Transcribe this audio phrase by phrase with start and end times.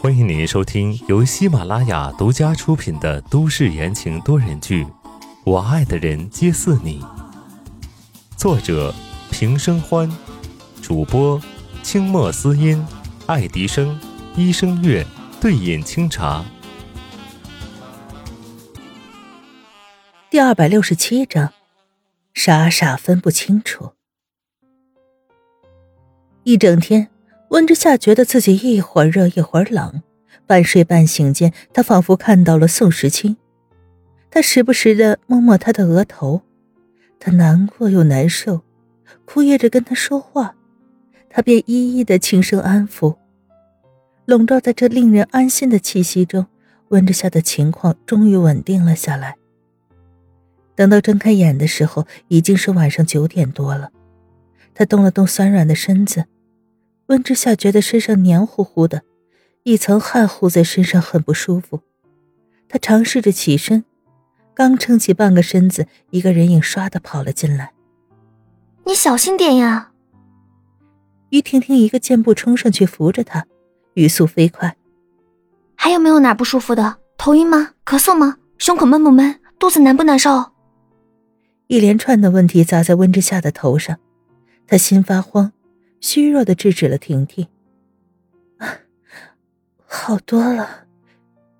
[0.00, 4.84] 欢迎您收听由喜马拉雅独家出品的都市言情多人剧
[5.44, 7.00] 《我爱的人皆似你》，
[8.36, 8.92] 作者
[9.30, 10.10] 平生欢，
[10.82, 11.40] 主播
[11.84, 12.84] 清墨思音、
[13.26, 14.00] 爱迪生、
[14.34, 15.06] 一生月、
[15.40, 16.44] 对饮清茶。
[20.28, 21.52] 第二百六十七章，
[22.32, 23.92] 傻傻分不清楚。
[26.42, 27.08] 一整天，
[27.50, 30.02] 温之夏觉得自己一会儿热一会儿冷，
[30.46, 33.36] 半睡半醒间，他仿佛看到了宋时清。
[34.30, 36.42] 他时不时的摸摸他的额头，
[37.20, 38.62] 他难过又难受，
[39.24, 40.56] 哭咽着跟他说话，
[41.30, 43.14] 他便一一的轻声安抚。
[44.24, 46.46] 笼罩在这令人安心的气息中，
[46.88, 49.36] 温之夏的情况终于稳定了下来。
[50.74, 53.92] 等到睁开眼的时候，已经是晚上九点多了。
[54.74, 56.24] 他动了动酸软的身子。
[57.06, 59.02] 温之夏觉得身上黏糊糊的，
[59.62, 61.80] 一层汗糊在身上很不舒服。
[62.68, 63.84] 他尝试着起身，
[64.54, 67.72] 刚撑起半个身子，一个人影唰的跑了进来。
[68.86, 69.92] 你小心点呀！
[71.30, 73.46] 于婷婷一个箭步冲上去扶着他，
[73.94, 74.76] 语速飞快。
[75.74, 76.96] 还有没有哪不舒服的？
[77.18, 77.72] 头晕吗？
[77.84, 78.36] 咳嗽吗？
[78.56, 79.40] 胸口闷不闷？
[79.58, 80.52] 肚子难不难受？
[81.66, 83.98] 一连串的问题砸在温之夏的头上，
[84.66, 85.52] 他心发慌。
[86.04, 87.48] 虚弱的制止了婷婷。
[88.58, 88.76] 啊，
[89.86, 90.84] 好多了，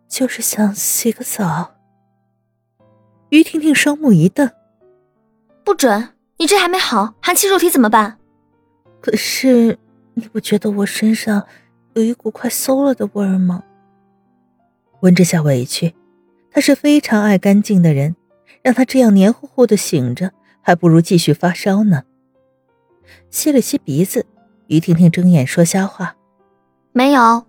[0.07, 1.75] 就是想洗个澡。
[3.31, 4.51] 于婷婷双目一瞪
[5.65, 6.11] ：“不准！
[6.37, 8.19] 你这还没好，寒气入体怎么办？”
[9.01, 9.79] 可是
[10.13, 11.47] 你不觉得我身上
[11.95, 13.65] 有一股快馊了的味儿吗？
[15.01, 15.95] 温之夏委屈，
[16.51, 18.15] 他是非常爱干净的人，
[18.61, 22.03] 让他这样黏糊糊的醒着，还不如继续发烧呢。
[23.31, 24.27] 吸了吸鼻子。
[24.67, 26.17] 于婷婷睁眼说瞎话，
[26.93, 27.45] 没有。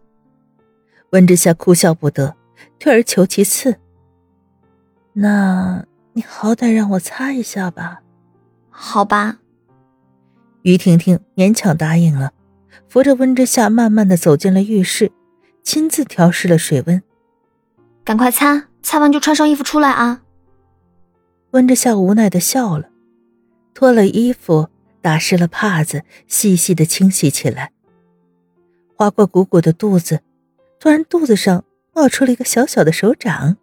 [1.12, 2.36] 温之夏哭笑不得，
[2.78, 3.78] 退而求其次。
[5.14, 8.02] 那你好歹让我擦一下吧。
[8.70, 9.38] 好吧。
[10.64, 12.34] 于婷婷勉强答应了，
[12.90, 15.12] 扶着温之夏慢慢的走进了浴室，
[15.64, 17.02] 亲自调试了水温。
[18.04, 20.22] 赶快擦，擦完就穿上衣服出来啊。
[21.52, 22.90] 温之夏无奈的笑了，
[23.74, 24.68] 脱了衣服。
[25.06, 27.72] 打湿了帕子，细细的清洗起来。
[28.96, 30.22] 划过鼓鼓的肚子，
[30.80, 33.56] 突然肚子上冒出了一个小小的手掌。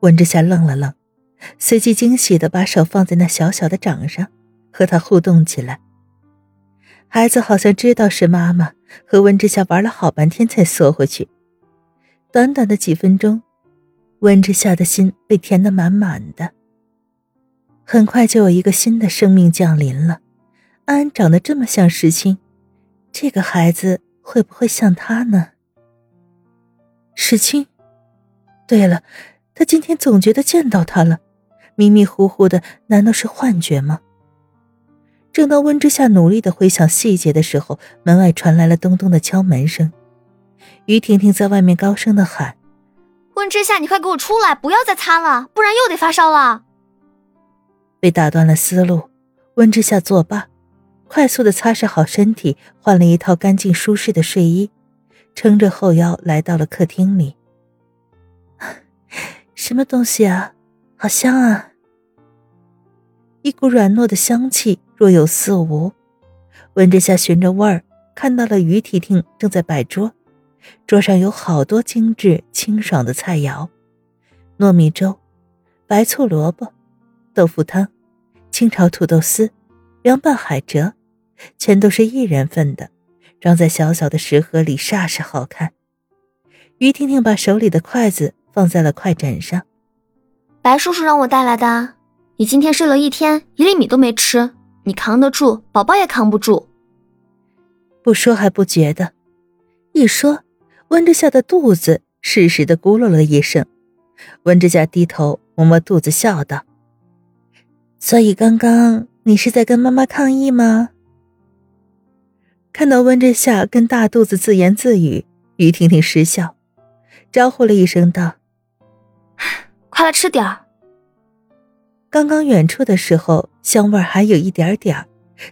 [0.00, 0.92] 温之夏愣了愣，
[1.60, 4.26] 随即惊喜的把手放在那小小的掌上，
[4.72, 5.78] 和他互动起来。
[7.06, 8.72] 孩子好像知道是妈妈，
[9.06, 11.28] 和温之夏玩了好半天才缩回去。
[12.32, 13.40] 短短的几分钟，
[14.18, 16.50] 温之夏的心被填得满满的。
[17.84, 20.18] 很快就有一个新的生命降临了。
[20.88, 22.38] 安安长得这么像石青，
[23.12, 25.48] 这个孩子会不会像他呢？
[27.14, 27.66] 石青，
[28.66, 29.02] 对了，
[29.54, 31.18] 他今天总觉得见到他了，
[31.74, 34.00] 迷迷糊糊的，难道是幻觉吗？
[35.30, 39.92] 正当温之夏努力的回想细节的时候，门外传来了咚咚的敲门声。
[40.86, 42.56] 于婷婷在外面高声的喊
[43.36, 46.62] ：“温之夏，你快给我出来，不要再擦了，不然又得发烧了。”
[48.00, 49.10] 被打断了思路，
[49.56, 50.47] 温之夏作罢。
[51.08, 54.70] 快速的擦拭好身体，换了一套干净舒适的睡衣，
[55.34, 57.34] 撑着后腰来到了客厅里。
[59.54, 60.52] 什么东西啊？
[60.96, 61.72] 好香啊！
[63.42, 65.92] 一股软糯的香气若有似无。
[66.74, 67.82] 闻着下，寻着味儿，
[68.14, 70.12] 看到了于婷婷正在摆桌，
[70.86, 73.68] 桌上有好多精致清爽的菜肴：
[74.58, 75.18] 糯米粥、
[75.86, 76.72] 白醋萝卜、
[77.32, 77.88] 豆腐汤、
[78.50, 79.50] 清炒土豆丝、
[80.02, 80.92] 凉拌海蜇。
[81.58, 82.90] 全都是一人份的，
[83.40, 85.72] 装在小小的食盒里，煞是好看。
[86.78, 89.62] 于婷婷把手里的筷子放在了筷枕上。
[90.62, 91.94] 白叔叔让我带来的。
[92.36, 94.50] 你今天睡了一天，一粒米都没吃，
[94.84, 96.68] 你扛得住，宝宝也扛不住。
[98.02, 99.12] 不说还不觉得，
[99.92, 100.44] 一说，
[100.88, 103.66] 温之夏的肚子适时的咕噜了一声。
[104.44, 106.64] 温之夏低头摸摸肚子，笑道
[107.98, 110.90] ：“所以刚刚你是在跟妈妈抗议吗？”
[112.78, 115.24] 看到温之夏跟大肚子自言自语，
[115.56, 116.54] 于婷婷失笑，
[117.32, 118.34] 招呼了一声道
[119.90, 120.60] ：“快来吃点儿。”
[122.08, 125.06] 刚刚远处的时候，香味还有一点点儿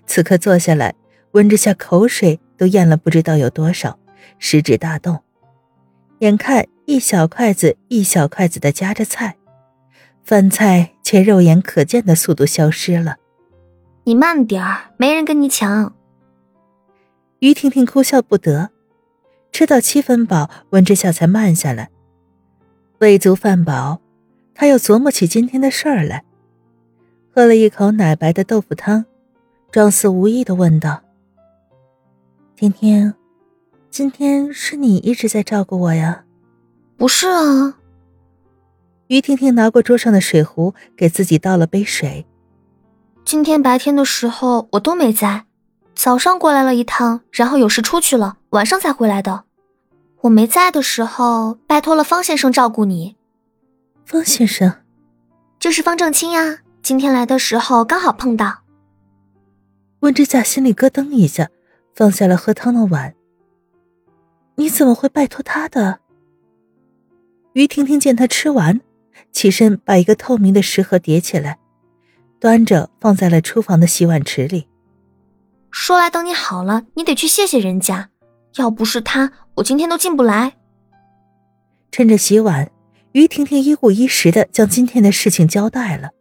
[0.07, 0.95] 此刻坐下来，
[1.33, 3.99] 温之夏口水都咽了不知道有多少，
[4.39, 5.21] 食指大动，
[6.21, 9.37] 眼看一小筷子一小筷子的夹着菜，
[10.23, 13.17] 饭菜却肉眼可见的速度消失了。
[14.05, 15.93] 你慢点儿，没人跟你抢。
[17.41, 18.71] 于婷婷哭笑不得，
[19.53, 21.91] 吃到七分饱，温之夏才慢下来。
[22.99, 24.01] 喂足饭饱，
[24.55, 26.25] 他又琢磨起今天的事儿来，
[27.35, 29.05] 喝了一口奶白的豆腐汤，
[29.71, 31.03] 装似无意的问道
[32.57, 33.13] ：“婷婷，
[33.91, 36.25] 今天是你一直在照顾我呀
[36.97, 37.79] ？”“不是啊。”
[39.09, 42.27] 于婷婷拿过桌上的水壶，给自己倒了杯水。
[43.25, 45.45] 今天白天的时候我都没在，
[45.97, 49.45] 早上过来了一趟，然后有事出去了，晚上才回来的。
[50.21, 53.17] 我没在的时候，拜托了方先生照顾你。
[54.05, 54.85] 方先生，
[55.59, 56.59] 就是方正清呀。
[56.83, 58.59] 今天来的时候刚好碰到。
[60.01, 61.49] 温之夏心里咯噔一下，
[61.95, 63.15] 放下了喝汤的碗。
[64.57, 66.01] 你怎么会拜托他的？
[67.55, 68.81] 于婷婷见他吃完。
[69.33, 71.59] 起身，把一个透明的食盒叠起来，
[72.39, 74.69] 端着放在了厨房的洗碗池里。
[75.79, 78.09] 说来等你好了，你得去谢谢人家，
[78.57, 80.57] 要不是他，我今天都进不来。
[81.93, 82.71] 趁着洗碗，
[83.13, 86.13] 于婷婷一五一十的将今天的事情交代了。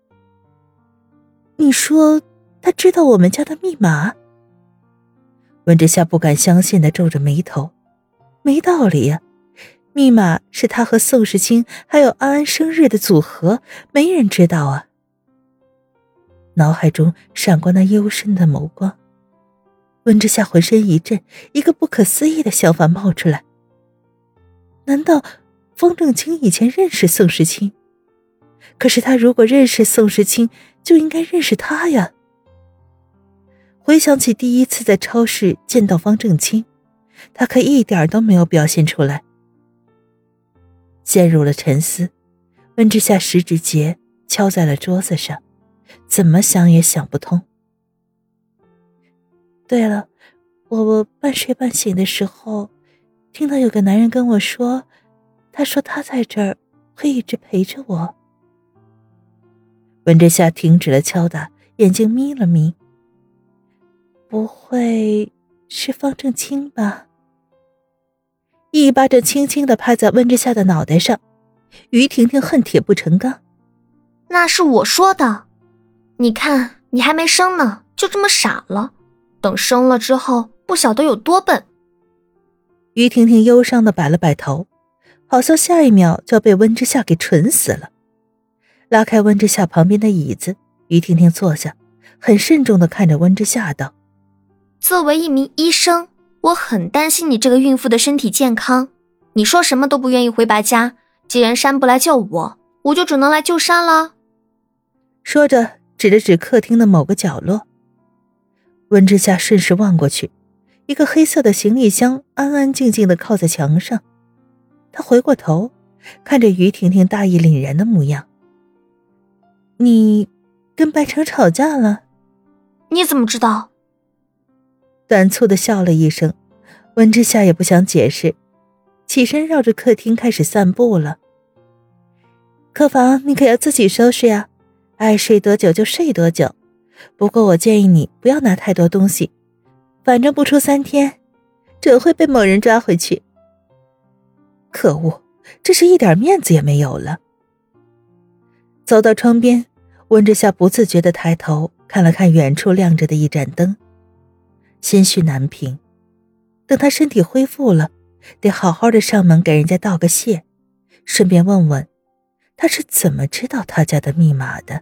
[1.56, 2.22] 你说
[2.62, 4.14] 他知道我们家的密码？
[5.64, 7.72] 温之夏不敢相信的皱着眉头，
[8.44, 9.22] 没道理呀。
[9.94, 13.62] 密码是他和宋时清还有安安生日的组合，
[13.94, 14.88] 没人知道啊。
[16.56, 18.94] 脑海中闪过那幽深的眸光，
[20.06, 21.20] 温之夏浑身一震，
[21.52, 23.44] 一个不可思议的想法冒出来：
[24.86, 25.24] 难道
[25.76, 27.72] 方正清以前认识宋时清？
[28.78, 30.50] 可是他如果认识宋时清，
[30.84, 32.12] 就应该认识他呀。
[33.80, 36.66] 回想起第一次在超市见到方正清，
[37.34, 39.24] 他可一点都没有表现出来。
[41.04, 42.10] 陷入了沉思，
[42.78, 43.98] 温之夏食指节
[44.28, 45.42] 敲在了桌子上，
[46.08, 47.42] 怎么想也想不通。
[49.68, 50.08] 对了，
[50.68, 52.70] 我我半睡半醒的时候，
[53.34, 54.84] 听到有个男人跟我说，
[55.52, 56.56] 他说他在这儿
[56.96, 58.16] 会一直陪着我。
[60.06, 62.76] 温之夏停止了敲打，眼睛眯了眯。
[64.28, 65.32] 不会
[65.68, 67.08] 是方正清吧？
[68.72, 71.20] 一巴掌轻轻的拍在温之夏的脑袋上，
[71.90, 73.42] 于婷婷恨铁不成钢。
[74.28, 75.46] 那是我说的，
[76.18, 78.92] 你看你还没生呢，就这么傻了，
[79.46, 81.66] 等生了之后不晓得有多笨。
[82.96, 84.66] 于婷婷忧伤的摆了摆头，
[85.28, 87.90] 好像下一秒就要被温之夏给蠢死了。
[88.90, 90.56] 拉开温之夏旁边的椅子，
[90.88, 91.76] 于婷婷坐下，
[92.18, 93.94] 很慎重的看着温之夏道
[94.82, 96.08] ：“作为一名医生。”
[96.42, 98.88] 我很担心你这个孕妇的身体健康，
[99.34, 100.96] 你说什么都不愿意回白家。
[101.28, 104.14] 既然山不来救我，我就只能来救山了。
[105.24, 107.68] 说着，指了指客厅的某个角落。
[108.90, 110.30] 温之夏顺势望过去，
[110.86, 114.02] 一个黑色的行李箱安安静静的靠在墙上。
[114.92, 115.72] 他回过头，
[116.24, 118.28] 看着于婷婷大义凛然的模样
[119.78, 120.28] ：“你
[120.76, 122.04] 跟白城吵架了？
[122.90, 123.72] 你怎么知道？”
[125.08, 126.34] 短促的笑了一声，
[126.96, 128.36] 温之夏也不想解释，
[129.06, 131.18] 起身绕着客厅开始散步了。
[132.72, 134.50] 客房你可要自己收拾呀，
[134.98, 136.56] 爱睡多久就睡多久。
[137.18, 139.32] 不过我建议你不要拿太多东西，
[140.04, 141.20] 反正不出三天，
[141.82, 143.22] 准会被某人抓回去。
[144.72, 145.22] 可恶，
[145.64, 147.18] 这是一点面子也没有了。
[148.86, 149.66] 走到窗边，
[150.10, 153.76] 温之夏不自觉的抬头看了看远处亮着的一盏灯。
[154.82, 155.80] 心绪难平，
[156.68, 157.90] 等他身体恢复了，
[158.40, 160.44] 得好好的上门给人家道个谢，
[161.06, 161.88] 顺便问问
[162.56, 164.82] 他是怎么知道他家的密码的。